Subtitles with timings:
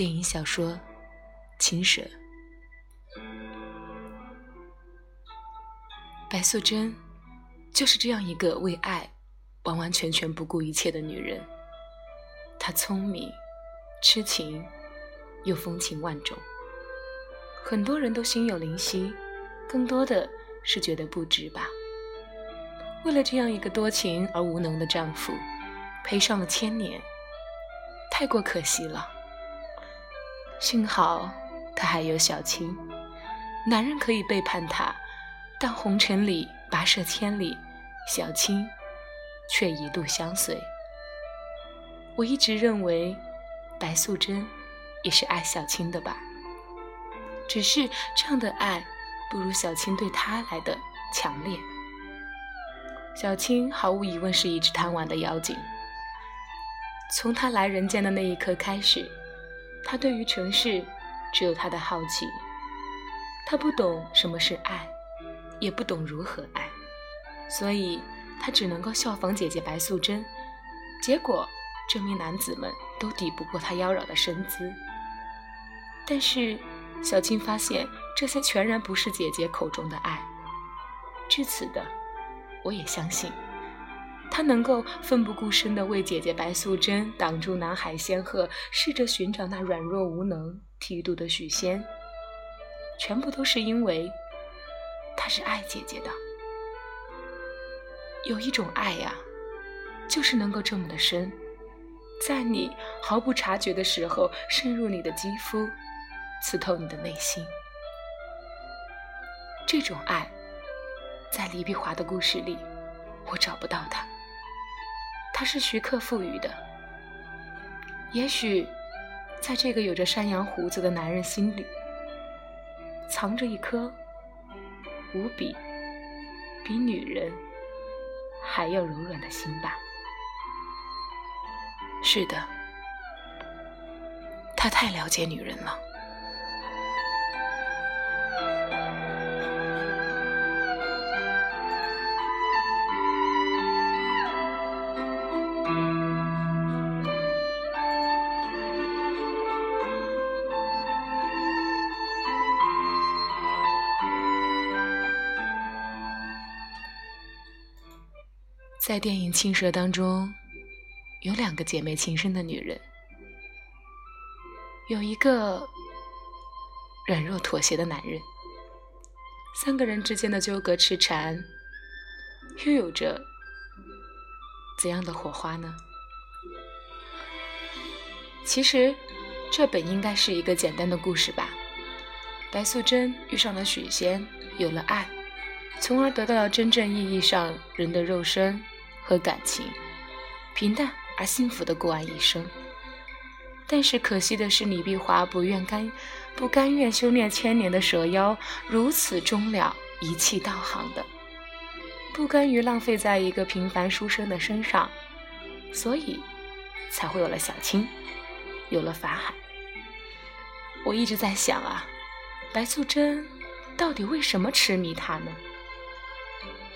[0.00, 0.70] 电影小说
[1.58, 2.00] 《情蛇》。
[6.30, 6.96] 白素贞
[7.70, 9.12] 就是这样一个为爱
[9.64, 11.46] 完完全全不顾一切的女人。
[12.58, 13.30] 她聪明、
[14.02, 14.64] 痴情，
[15.44, 16.34] 又风情万种。
[17.62, 19.12] 很多人都心有灵犀，
[19.68, 20.26] 更多的
[20.64, 21.68] 是觉得不值吧。
[23.04, 25.34] 为了这样一个多情而无能的丈夫，
[26.06, 26.98] 陪上了千年，
[28.10, 29.19] 太过可惜了。
[30.60, 31.30] 幸好
[31.74, 32.76] 他还有小青，
[33.66, 34.94] 男人可以背叛她，
[35.58, 37.56] 但红尘里跋涉千里，
[38.06, 38.68] 小青
[39.50, 40.60] 却一路相随。
[42.14, 43.16] 我一直认为，
[43.78, 44.46] 白素贞
[45.02, 46.18] 也是爱小青的吧，
[47.48, 48.84] 只是这样的爱
[49.30, 50.76] 不如小青对他来的
[51.14, 51.58] 强烈。
[53.14, 55.56] 小青毫无疑问是一只贪玩的妖精。
[57.12, 59.10] 从她来人间的那一刻开始，
[59.84, 60.84] 她对于城市
[61.32, 62.26] 只有她的好奇。
[63.46, 64.88] 她不懂什么是爱，
[65.58, 66.68] 也不懂如何爱，
[67.48, 68.00] 所以
[68.40, 70.24] 她只能够效仿姐姐白素贞。
[71.02, 71.48] 结果，
[71.88, 74.72] 这名男子们都抵不过她妖娆的身姿。
[76.06, 76.58] 但是，
[77.02, 80.20] 小青发现这些全然不是姐姐口中的爱。
[81.28, 81.84] 至此的。
[82.62, 83.32] 我也相信，
[84.30, 91.84] 他能够奋不顾身地为姐姐白素贞挡住南海仙鹤，试着寻找那软弱无能、剃度的许仙，
[92.98, 94.10] 全部都是因为
[95.16, 96.10] 他是爱姐姐的。
[98.24, 99.14] 有一种爱呀，
[100.08, 101.32] 就是能够这么的深，
[102.26, 102.70] 在你
[103.02, 105.68] 毫不察觉的时候，深入你的肌肤，
[106.42, 107.44] 刺透你的内心。
[109.66, 110.30] 这种爱。
[111.32, 112.58] 在李碧华的故事里，
[113.24, 114.04] 我找不到他。
[115.40, 116.50] 他是徐克赋予的。
[118.12, 118.68] 也许，
[119.40, 121.64] 在这个有着山羊胡子的男人心里，
[123.08, 123.90] 藏着一颗
[125.14, 125.56] 无比
[126.62, 127.32] 比女人
[128.44, 129.78] 还要柔软的心吧。
[132.04, 132.36] 是的，
[134.54, 135.74] 他太了解女人了。
[158.80, 160.32] 在电影《青蛇》当中，
[161.20, 162.80] 有两个姐妹情深的女人，
[164.88, 165.68] 有一个
[167.06, 168.18] 软弱妥协的男人，
[169.54, 171.44] 三个人之间的纠葛痴缠，
[172.64, 173.20] 又有着
[174.80, 175.76] 怎样的火花呢？
[178.46, 178.94] 其实，
[179.52, 181.50] 这本应该是一个简单的故事吧。
[182.50, 184.26] 白素贞遇上了许仙，
[184.56, 185.06] 有了爱，
[185.80, 188.58] 从而得到了真正意义上人的肉身。
[189.10, 189.66] 和感情，
[190.54, 192.46] 平淡而幸福的过完一生。
[193.66, 195.90] 但是可惜的是，李碧华不愿甘，
[196.36, 198.38] 不甘愿修炼千年的蛇妖
[198.68, 201.04] 如此终了，一气道行的，
[202.14, 204.88] 不甘于浪费在一个平凡书生的身上，
[205.72, 206.20] 所以
[206.88, 207.88] 才会有了小青，
[208.68, 209.34] 有了法海。
[210.84, 211.84] 我一直在想啊，
[212.52, 213.26] 白素贞
[213.76, 215.32] 到底为什么痴迷他呢？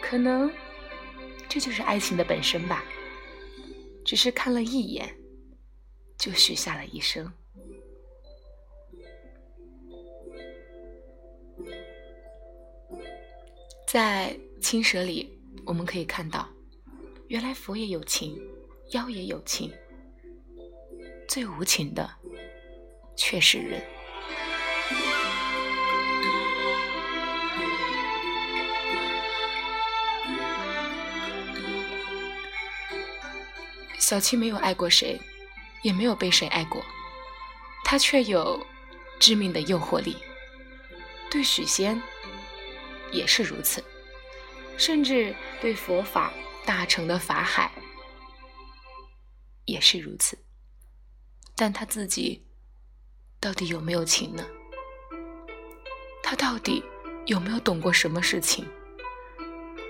[0.00, 0.50] 可能。
[1.48, 2.84] 这就是爱情的本身吧，
[4.04, 5.16] 只是看了一眼，
[6.18, 7.32] 就许下了一生。
[13.86, 16.48] 在青蛇里，我们可以看到，
[17.28, 18.38] 原来佛也有情，
[18.90, 19.72] 妖也有情，
[21.26, 22.10] 最无情的
[23.16, 23.82] 却是人。
[34.06, 35.20] 小七没有爱过谁，
[35.82, 36.80] 也没有被谁爱过，
[37.82, 38.64] 她却有
[39.18, 40.16] 致命的诱惑力。
[41.28, 42.00] 对许仙
[43.10, 43.82] 也是如此，
[44.78, 46.32] 甚至对佛法
[46.64, 47.68] 大成的法海
[49.64, 50.38] 也是如此。
[51.56, 52.46] 但他自己
[53.40, 54.46] 到底有没有情呢？
[56.22, 56.80] 他到底
[57.24, 58.64] 有没有懂过什么事情？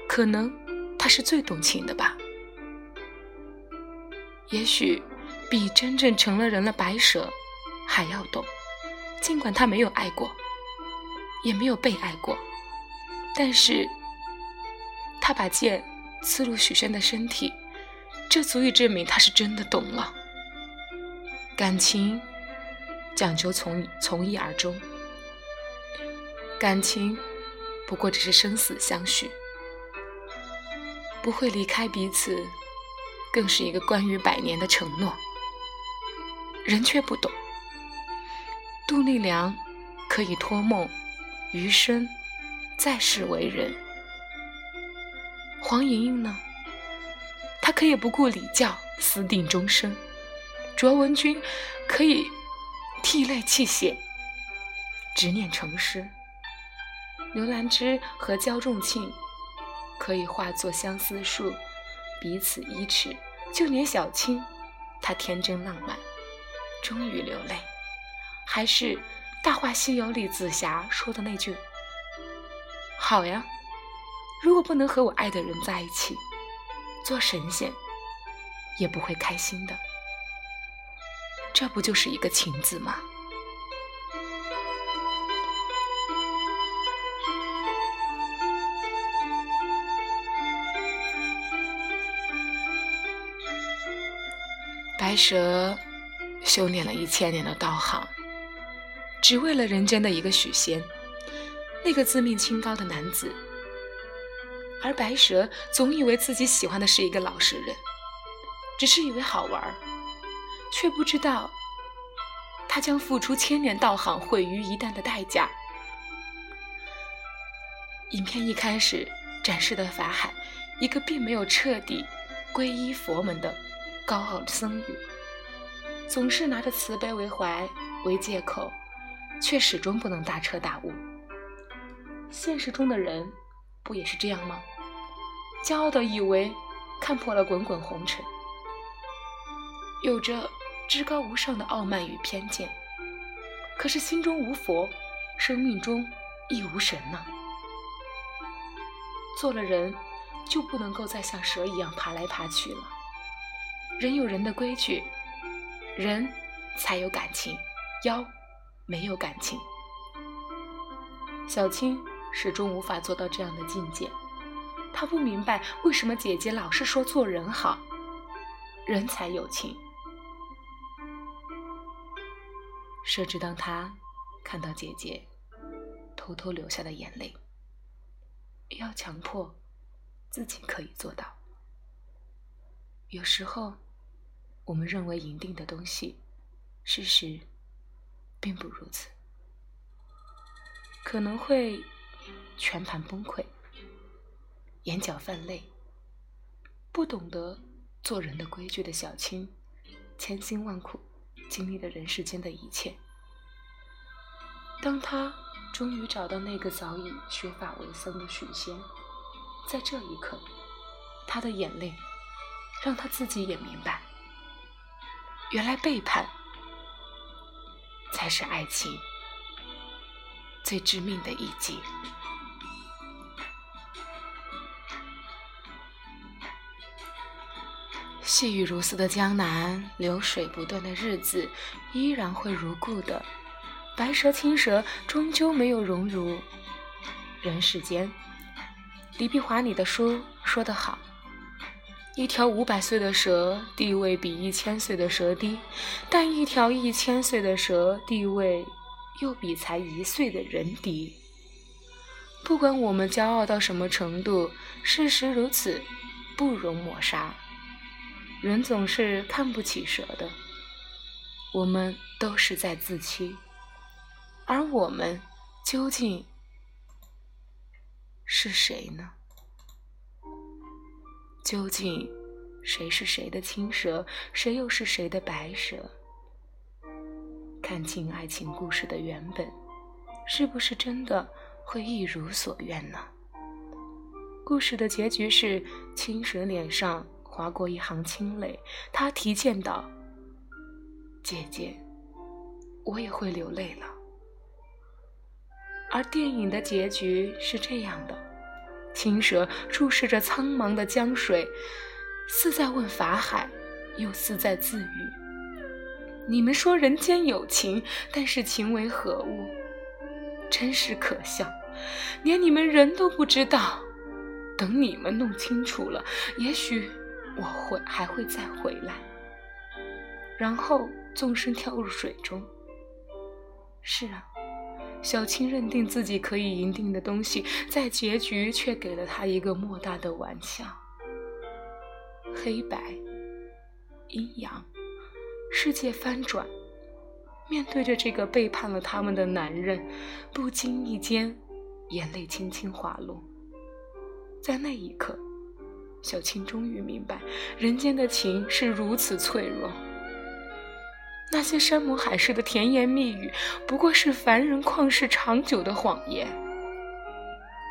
[0.09, 0.51] 可能
[0.99, 2.17] 他是最懂情的吧。
[4.51, 5.03] 也许
[5.51, 7.29] 比真正成了人的白蛇
[7.87, 8.45] 还要懂，
[9.21, 10.31] 尽管他没有爱过，
[11.45, 12.37] 也没有被爱过，
[13.37, 13.89] 但是
[15.21, 15.85] 他把剑
[16.23, 17.53] 刺入许仙的身体，
[18.29, 20.13] 这足以证明他是真的懂了。
[21.57, 22.21] 感情
[23.15, 24.79] 讲究从从一而终。
[26.59, 27.17] 感情
[27.87, 29.31] 不过只是生死相许，
[31.23, 32.37] 不会离开彼此，
[33.37, 35.15] 更是一个关于百年的承诺。
[36.65, 37.31] 人却不懂，
[38.89, 39.55] 杜丽娘
[40.09, 40.89] 可以托梦，
[41.53, 42.09] 余生
[42.79, 43.77] 再世为人。
[45.61, 46.35] 黄莹莹呢？
[47.61, 49.95] 她可以不顾礼教，私定终生。
[50.75, 51.39] 卓文君
[51.87, 52.25] 可以
[53.03, 53.99] 涕泪泣血，
[55.15, 56.09] 执念成诗。
[57.35, 59.13] 刘兰芝和焦仲庆
[59.99, 61.53] 可以化作相思树，
[62.19, 63.15] 彼此依持。
[63.57, 64.45] 就连小青，
[65.01, 65.97] 她天真浪漫。
[66.83, 67.59] 终于流泪，
[68.47, 68.95] 还是
[69.43, 71.57] 《大话西游》里紫霞说的那句
[73.01, 73.43] ：“好呀，
[74.43, 76.15] 如果不能和我爱的人在一起，
[77.03, 77.73] 做神仙
[78.79, 79.75] 也不会开心的。”
[81.55, 82.99] 这不就是一个情字吗？
[95.17, 95.77] 蛇。
[96.45, 98.07] 修炼了一千年的道行，
[99.21, 100.81] 只为了人间的一个许仙，
[101.85, 103.35] 那个自命清高的男子。
[104.81, 107.75] 而白蛇总以为自己喜欢的是一个老实人，
[108.79, 109.75] 只是以为好玩，
[110.73, 111.51] 却不知道
[112.69, 115.51] 他将付出千年道行毁于一旦的代价。
[118.11, 119.11] 影片一开始
[119.43, 120.33] 展示的法海，
[120.79, 122.07] 一个并没有彻底
[122.55, 123.53] 皈依佛门的
[124.07, 124.85] 高傲的僧侣。
[126.09, 127.69] 总是拿着慈悲为怀
[128.05, 128.73] 为借口，
[129.43, 130.93] 却始终不能大彻大悟。
[132.31, 133.29] 现实中的人
[133.83, 134.61] 不也是这样吗？
[135.65, 136.53] 骄傲的以为
[137.01, 138.25] 看破了滚滚红尘，
[140.05, 140.49] 有着
[140.87, 142.71] 至高无上的傲慢与偏见，
[143.77, 144.89] 可是心中无佛，
[145.37, 146.09] 生命中
[146.49, 147.27] 亦无神呢。
[149.41, 149.93] 做了人，
[150.49, 152.79] 就不能够再像蛇一样爬来爬去了。
[153.99, 155.03] 人有人的规矩。
[155.97, 156.31] 人
[156.77, 157.57] 才有感情，
[158.05, 158.23] 妖
[158.85, 159.59] 没有感情。
[161.49, 161.99] 小青
[162.35, 164.11] 始终无法做到这样的境界，
[164.93, 167.79] 她不明白为什么姐姐老是说做人好，
[168.87, 169.75] 人才有情。
[173.07, 173.91] 设置当她
[174.45, 175.27] 看到姐姐
[176.15, 177.35] 偷偷流下的眼泪，
[178.69, 179.55] 要强迫
[180.29, 181.25] 自己可以做到。
[183.09, 183.73] 有时候。
[184.67, 186.19] 我们认为赢定的东西，
[186.83, 187.39] 事实
[188.41, 189.09] 并不如此，
[191.05, 191.85] 可能会
[192.57, 193.47] 全盘崩溃，
[194.83, 195.63] 眼角泛泪。
[196.91, 197.61] 不懂得
[198.03, 199.55] 做人的规矩的小青，
[200.19, 201.01] 千辛万苦
[201.49, 202.97] 经历了人世间的一切。
[204.83, 205.33] 当他
[205.73, 208.75] 终于找到那个早已学法为僧的许仙，
[209.69, 210.41] 在这一刻，
[211.29, 211.95] 他的眼泪
[212.83, 214.03] 让他自己也明白。
[215.51, 216.27] 原来背叛
[218.13, 218.91] 才是爱情
[220.65, 221.79] 最致命的一击。
[228.23, 231.49] 细雨如丝的江南，流水不断的日子，
[231.93, 233.25] 依然会如故的。
[233.97, 236.39] 白蛇青蛇终究没有融入
[237.41, 238.13] 人世间。
[239.17, 240.99] 李碧华，你的书说得好。
[242.17, 245.59] 一条五百岁的蛇地位比一千岁的蛇低，
[246.09, 248.65] 但一条一千岁的蛇地位
[249.21, 251.15] 又比才一岁的人低。
[252.43, 254.51] 不管我们骄傲到什么程度，
[254.83, 255.83] 事实如此，
[256.39, 257.35] 不容抹杀。
[258.41, 260.31] 人总是看不起蛇的，
[261.53, 263.37] 我们都是在自欺，
[264.47, 265.21] 而我们
[265.67, 266.25] 究竟
[268.25, 269.11] 是谁呢？
[271.47, 272.11] 究竟
[272.61, 275.89] 谁是谁的青蛇，谁又是谁的白蛇？
[277.63, 279.49] 看清爱情故事的原本，
[280.27, 281.25] 是不是真的
[281.65, 282.99] 会一如所愿呢？
[284.45, 288.59] 故事的结局是青蛇脸上划过一行清泪，
[288.93, 289.89] 他提剑道
[291.23, 291.77] ：“姐姐，
[292.85, 293.87] 我也会流泪了。”
[295.93, 298.26] 而电影的结局是这样的。
[298.97, 301.47] 青蛇注视着苍茫的江水，
[302.27, 303.47] 似在问法海，
[303.99, 305.13] 又似在自语
[306.27, 309.47] ：“你们说人间有情，但是情为何物？
[310.49, 311.47] 真是可笑，
[312.23, 313.79] 连你们人都不知道。
[314.57, 316.03] 等你们弄清楚了，
[316.39, 316.91] 也许
[317.37, 318.95] 我会还会再回来。”
[320.41, 322.43] 然后纵身跳入水中，
[323.83, 324.25] 是啊，
[325.07, 330.65] 小青认定自己可以赢定的东西，在结局却给了他一个莫大的玩笑。
[332.35, 332.83] 黑白，
[334.09, 334.65] 阴阳，
[335.53, 336.45] 世界翻转。
[337.49, 339.81] 面对着这个背叛了他们的男人，
[340.33, 341.39] 不经意间，
[341.91, 343.23] 眼泪轻轻滑落。
[344.43, 345.17] 在那一刻，
[346.03, 347.21] 小青终于明白，
[347.57, 349.71] 人间的情是如此脆弱。
[351.31, 353.33] 那些山盟海誓的甜言蜜语，
[353.67, 356.27] 不过是凡人旷世长久的谎言。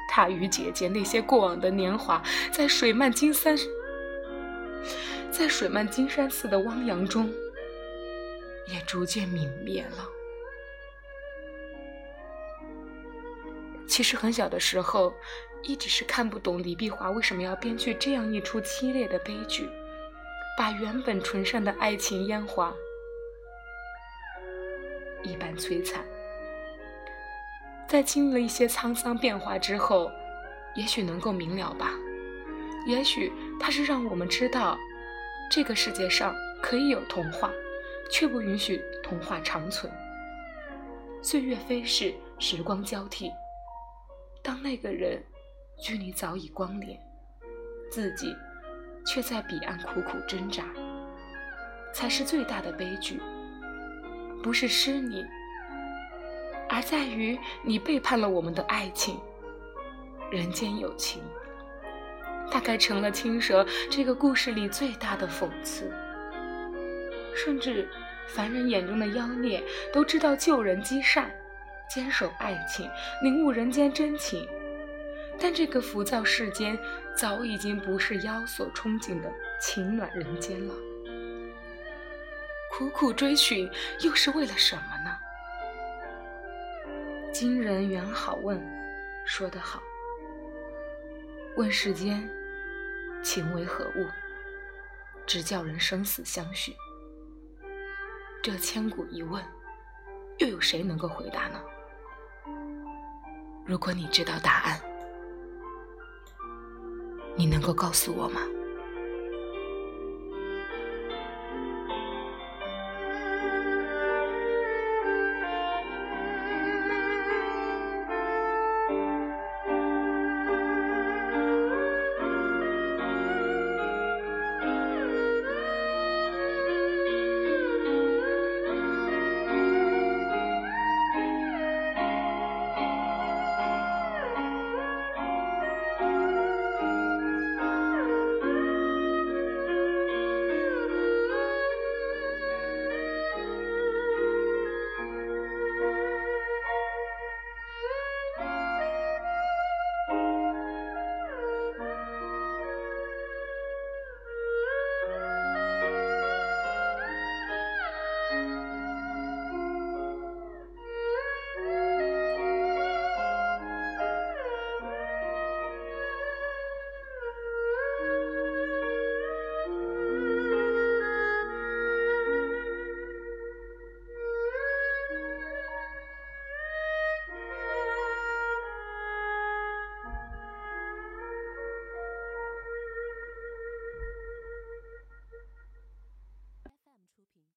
[0.10, 2.22] 他与姐姐那些过往的年华，
[2.52, 3.58] 在水漫金山，
[5.32, 7.32] 在水漫金山寺的汪洋中。
[8.68, 10.10] 也逐渐泯灭了。
[13.88, 15.14] 其实很小的时候，
[15.62, 19.70] 一直是看不懂李碧华为什么要编剧这样一出凄烈的悲剧，
[20.58, 22.74] 把原本纯善的爱情烟花
[25.26, 26.04] 一般摧残。
[27.88, 30.10] 在经历了一些沧桑变化之后，
[30.76, 31.92] 也许能够明了吧？
[32.88, 34.78] 也许它是让我们知道，
[35.52, 37.52] 这个世界上可以有童话。
[38.08, 39.92] 却不允许童话长存。
[41.24, 43.32] 岁月飞逝，时光交替。
[44.44, 45.24] 当那个人
[45.82, 47.00] 距离早已光年，
[47.90, 48.36] 自己
[49.08, 50.66] 却在彼岸苦苦挣扎，
[51.92, 53.20] 才是最大的悲剧。
[54.46, 55.26] 不是失你，
[56.70, 59.20] 而在于你背叛了我们的爱情。
[60.30, 61.20] 人间有情，
[62.52, 65.92] 大概成了青蛇这个故事里最大的讽刺。
[67.36, 67.90] 甚至，
[68.28, 71.32] 凡人眼中的妖孽都知道救人积善，
[71.90, 72.88] 坚守爱情，
[73.24, 74.48] 领悟人间真情。
[75.40, 76.78] 但这个浮躁世间，
[77.18, 80.74] 早已经不是妖所憧憬的情暖人间了。
[82.78, 85.18] 苦苦追寻，又是为了什么呢？
[87.32, 88.62] 今人缘好问，
[89.26, 89.82] 说得好。
[91.56, 92.30] 问世间，
[93.24, 94.06] 情为何物？
[95.26, 96.76] 直叫人生死相许。
[98.44, 99.42] 这千古一问，
[100.40, 101.62] 又有谁能够回答呢？
[103.66, 104.82] 如果你知道答案，
[107.38, 108.42] 你能够告诉我吗？